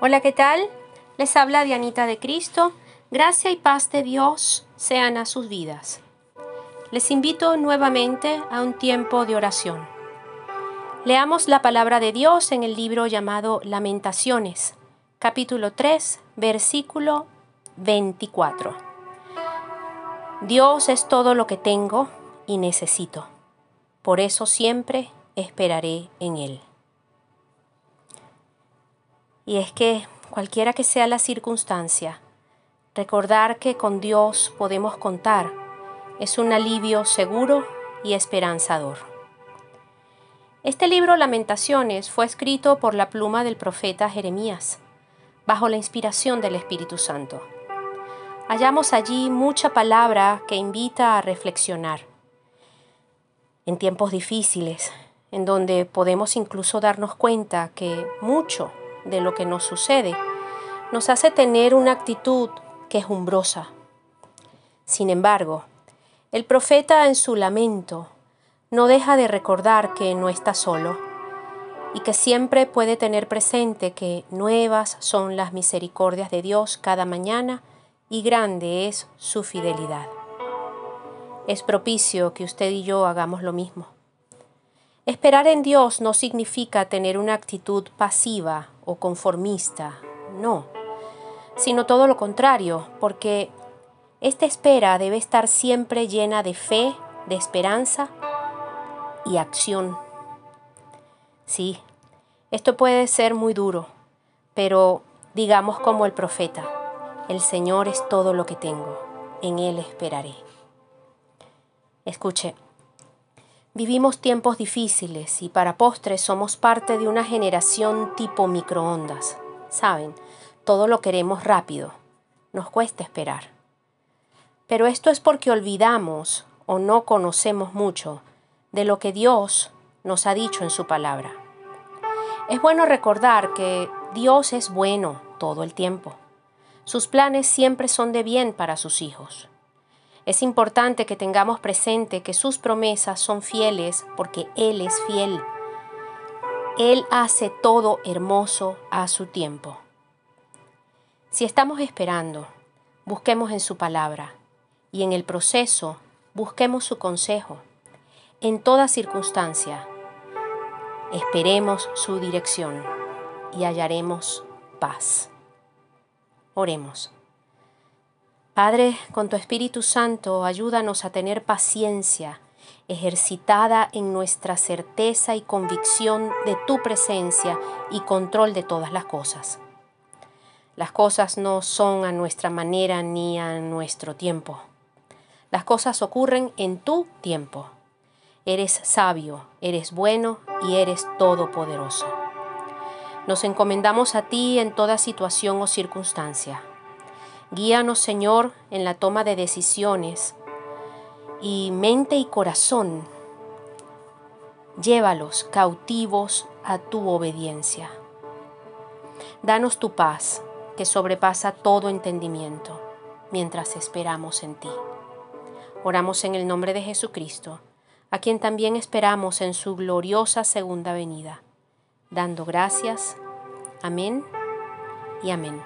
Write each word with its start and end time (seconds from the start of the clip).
Hola, 0.00 0.20
¿qué 0.20 0.32
tal? 0.32 0.60
Les 1.18 1.36
habla 1.36 1.62
Dianita 1.62 2.06
de 2.06 2.18
Cristo. 2.18 2.72
Gracia 3.12 3.52
y 3.52 3.56
paz 3.56 3.92
de 3.92 4.02
Dios 4.02 4.66
sean 4.74 5.16
a 5.16 5.24
sus 5.24 5.48
vidas. 5.48 6.00
Les 6.90 7.12
invito 7.12 7.56
nuevamente 7.56 8.42
a 8.50 8.62
un 8.62 8.74
tiempo 8.74 9.24
de 9.24 9.36
oración. 9.36 9.86
Leamos 11.04 11.46
la 11.46 11.62
palabra 11.62 12.00
de 12.00 12.12
Dios 12.12 12.50
en 12.50 12.64
el 12.64 12.74
libro 12.74 13.06
llamado 13.06 13.60
Lamentaciones, 13.62 14.74
capítulo 15.20 15.72
3, 15.72 16.18
versículo 16.34 17.26
24. 17.76 18.76
Dios 20.40 20.88
es 20.88 21.06
todo 21.08 21.36
lo 21.36 21.46
que 21.46 21.56
tengo 21.56 22.08
y 22.46 22.58
necesito. 22.58 23.28
Por 24.02 24.18
eso 24.18 24.44
siempre 24.44 25.10
esperaré 25.36 26.08
en 26.18 26.36
Él. 26.36 26.60
Y 29.46 29.58
es 29.58 29.72
que, 29.72 30.06
cualquiera 30.30 30.72
que 30.72 30.84
sea 30.84 31.06
la 31.06 31.18
circunstancia, 31.18 32.20
recordar 32.94 33.58
que 33.58 33.76
con 33.76 34.00
Dios 34.00 34.52
podemos 34.56 34.96
contar 34.96 35.52
es 36.18 36.38
un 36.38 36.52
alivio 36.52 37.04
seguro 37.04 37.66
y 38.02 38.14
esperanzador. 38.14 38.98
Este 40.62 40.88
libro 40.88 41.16
Lamentaciones 41.16 42.10
fue 42.10 42.24
escrito 42.24 42.78
por 42.78 42.94
la 42.94 43.10
pluma 43.10 43.44
del 43.44 43.56
profeta 43.56 44.08
Jeremías, 44.08 44.78
bajo 45.46 45.68
la 45.68 45.76
inspiración 45.76 46.40
del 46.40 46.54
Espíritu 46.54 46.96
Santo. 46.96 47.42
Hallamos 48.48 48.94
allí 48.94 49.28
mucha 49.28 49.74
palabra 49.74 50.42
que 50.48 50.54
invita 50.54 51.18
a 51.18 51.20
reflexionar. 51.20 52.00
En 53.66 53.76
tiempos 53.76 54.10
difíciles, 54.10 54.90
en 55.30 55.44
donde 55.44 55.84
podemos 55.84 56.36
incluso 56.36 56.80
darnos 56.80 57.14
cuenta 57.14 57.70
que 57.74 58.06
mucho 58.22 58.72
de 59.04 59.20
lo 59.20 59.34
que 59.34 59.46
nos 59.46 59.64
sucede 59.64 60.16
nos 60.92 61.08
hace 61.08 61.30
tener 61.30 61.74
una 61.74 61.92
actitud 61.92 62.50
quejumbrosa. 62.88 63.68
Sin 64.84 65.10
embargo, 65.10 65.64
el 66.30 66.44
profeta 66.44 67.06
en 67.06 67.14
su 67.14 67.36
lamento 67.36 68.08
no 68.70 68.86
deja 68.86 69.16
de 69.16 69.28
recordar 69.28 69.94
que 69.94 70.14
no 70.14 70.28
está 70.28 70.54
solo 70.54 70.96
y 71.94 72.00
que 72.00 72.12
siempre 72.12 72.66
puede 72.66 72.96
tener 72.96 73.28
presente 73.28 73.92
que 73.92 74.24
nuevas 74.30 74.96
son 75.00 75.36
las 75.36 75.52
misericordias 75.52 76.30
de 76.30 76.42
Dios 76.42 76.76
cada 76.76 77.04
mañana 77.04 77.62
y 78.10 78.22
grande 78.22 78.88
es 78.88 79.06
su 79.16 79.42
fidelidad. 79.42 80.06
Es 81.46 81.62
propicio 81.62 82.34
que 82.34 82.44
usted 82.44 82.70
y 82.70 82.82
yo 82.82 83.06
hagamos 83.06 83.42
lo 83.42 83.52
mismo. 83.52 83.93
Esperar 85.06 85.46
en 85.46 85.62
Dios 85.62 86.00
no 86.00 86.14
significa 86.14 86.86
tener 86.86 87.18
una 87.18 87.34
actitud 87.34 87.86
pasiva 87.98 88.68
o 88.86 88.94
conformista, 88.94 89.98
no, 90.40 90.64
sino 91.56 91.84
todo 91.84 92.06
lo 92.06 92.16
contrario, 92.16 92.88
porque 93.00 93.50
esta 94.22 94.46
espera 94.46 94.96
debe 94.96 95.18
estar 95.18 95.46
siempre 95.46 96.08
llena 96.08 96.42
de 96.42 96.54
fe, 96.54 96.94
de 97.26 97.34
esperanza 97.34 98.08
y 99.26 99.36
acción. 99.36 99.98
Sí, 101.44 101.78
esto 102.50 102.78
puede 102.78 103.06
ser 103.06 103.34
muy 103.34 103.52
duro, 103.52 103.88
pero 104.54 105.02
digamos 105.34 105.78
como 105.80 106.06
el 106.06 106.12
profeta, 106.12 106.64
el 107.28 107.42
Señor 107.42 107.88
es 107.88 108.08
todo 108.08 108.32
lo 108.32 108.46
que 108.46 108.56
tengo, 108.56 108.98
en 109.42 109.58
Él 109.58 109.78
esperaré. 109.78 110.34
Escuche, 112.06 112.54
Vivimos 113.76 114.18
tiempos 114.18 114.56
difíciles 114.56 115.42
y 115.42 115.48
para 115.48 115.76
postres 115.76 116.20
somos 116.20 116.56
parte 116.56 116.96
de 116.96 117.08
una 117.08 117.24
generación 117.24 118.14
tipo 118.14 118.46
microondas. 118.46 119.36
Saben, 119.68 120.14
todo 120.62 120.86
lo 120.86 121.00
queremos 121.00 121.42
rápido. 121.42 121.92
Nos 122.52 122.70
cuesta 122.70 123.02
esperar. 123.02 123.50
Pero 124.68 124.86
esto 124.86 125.10
es 125.10 125.18
porque 125.18 125.50
olvidamos 125.50 126.44
o 126.66 126.78
no 126.78 127.02
conocemos 127.02 127.74
mucho 127.74 128.22
de 128.70 128.84
lo 128.84 129.00
que 129.00 129.12
Dios 129.12 129.72
nos 130.04 130.28
ha 130.28 130.34
dicho 130.34 130.62
en 130.62 130.70
su 130.70 130.86
palabra. 130.86 131.32
Es 132.48 132.62
bueno 132.62 132.86
recordar 132.86 133.54
que 133.54 133.90
Dios 134.14 134.52
es 134.52 134.70
bueno 134.70 135.20
todo 135.40 135.64
el 135.64 135.74
tiempo. 135.74 136.14
Sus 136.84 137.08
planes 137.08 137.48
siempre 137.48 137.88
son 137.88 138.12
de 138.12 138.22
bien 138.22 138.52
para 138.52 138.76
sus 138.76 139.02
hijos. 139.02 139.48
Es 140.26 140.40
importante 140.40 141.04
que 141.04 141.16
tengamos 141.16 141.60
presente 141.60 142.22
que 142.22 142.32
sus 142.32 142.58
promesas 142.58 143.20
son 143.20 143.42
fieles 143.42 144.06
porque 144.16 144.46
Él 144.56 144.80
es 144.80 144.98
fiel. 145.06 145.38
Él 146.78 147.04
hace 147.10 147.50
todo 147.50 147.98
hermoso 148.04 148.78
a 148.90 149.06
su 149.06 149.26
tiempo. 149.26 149.78
Si 151.30 151.44
estamos 151.44 151.80
esperando, 151.80 152.46
busquemos 153.04 153.50
en 153.50 153.60
su 153.60 153.76
palabra 153.76 154.32
y 154.92 155.02
en 155.02 155.12
el 155.12 155.24
proceso 155.24 155.98
busquemos 156.32 156.84
su 156.84 156.98
consejo. 156.98 157.58
En 158.40 158.60
toda 158.60 158.88
circunstancia, 158.88 159.86
esperemos 161.12 161.90
su 161.94 162.18
dirección 162.18 162.82
y 163.52 163.64
hallaremos 163.64 164.44
paz. 164.80 165.28
Oremos. 166.54 167.10
Padre, 168.54 168.96
con 169.10 169.28
tu 169.28 169.34
Espíritu 169.34 169.82
Santo, 169.82 170.44
ayúdanos 170.44 171.04
a 171.04 171.10
tener 171.10 171.42
paciencia 171.42 172.40
ejercitada 172.86 173.88
en 173.92 174.12
nuestra 174.12 174.56
certeza 174.56 175.34
y 175.34 175.40
convicción 175.40 176.30
de 176.46 176.56
tu 176.64 176.80
presencia 176.80 177.58
y 177.90 177.98
control 177.98 178.54
de 178.54 178.62
todas 178.62 178.92
las 178.92 179.06
cosas. 179.06 179.58
Las 180.76 180.92
cosas 180.92 181.36
no 181.36 181.62
son 181.62 182.04
a 182.04 182.12
nuestra 182.12 182.48
manera 182.48 183.02
ni 183.02 183.40
a 183.40 183.58
nuestro 183.58 184.14
tiempo. 184.14 184.60
Las 185.50 185.64
cosas 185.64 186.00
ocurren 186.00 186.52
en 186.56 186.78
tu 186.78 187.08
tiempo. 187.22 187.70
Eres 188.46 188.78
sabio, 188.84 189.46
eres 189.62 189.90
bueno 189.90 190.38
y 190.62 190.76
eres 190.76 191.08
todopoderoso. 191.18 192.06
Nos 193.26 193.42
encomendamos 193.42 194.14
a 194.14 194.22
ti 194.22 194.60
en 194.60 194.72
toda 194.72 194.96
situación 194.96 195.60
o 195.60 195.66
circunstancia 195.66 196.62
Guíanos, 197.54 198.00
Señor, 198.00 198.50
en 198.72 198.82
la 198.82 198.94
toma 198.94 199.22
de 199.22 199.36
decisiones 199.36 200.34
y 201.40 201.70
mente 201.70 202.16
y 202.16 202.24
corazón. 202.24 203.04
Llévalos 204.82 205.44
cautivos 205.52 206.46
a 206.64 206.78
tu 206.78 207.08
obediencia. 207.08 207.90
Danos 209.42 209.78
tu 209.78 209.92
paz, 209.92 210.42
que 210.76 210.84
sobrepasa 210.84 211.52
todo 211.52 211.90
entendimiento, 211.90 212.80
mientras 213.30 213.76
esperamos 213.76 214.42
en 214.42 214.56
ti. 214.56 214.70
Oramos 215.84 216.24
en 216.24 216.34
el 216.34 216.48
nombre 216.48 216.74
de 216.74 216.82
Jesucristo, 216.82 217.60
a 218.10 218.18
quien 218.18 218.40
también 218.40 218.74
esperamos 218.74 219.40
en 219.40 219.54
su 219.54 219.76
gloriosa 219.76 220.42
segunda 220.42 220.92
venida, 220.92 221.42
dando 222.10 222.44
gracias. 222.44 223.16
Amén 223.80 224.24
y 225.22 225.30
amén. 225.30 225.62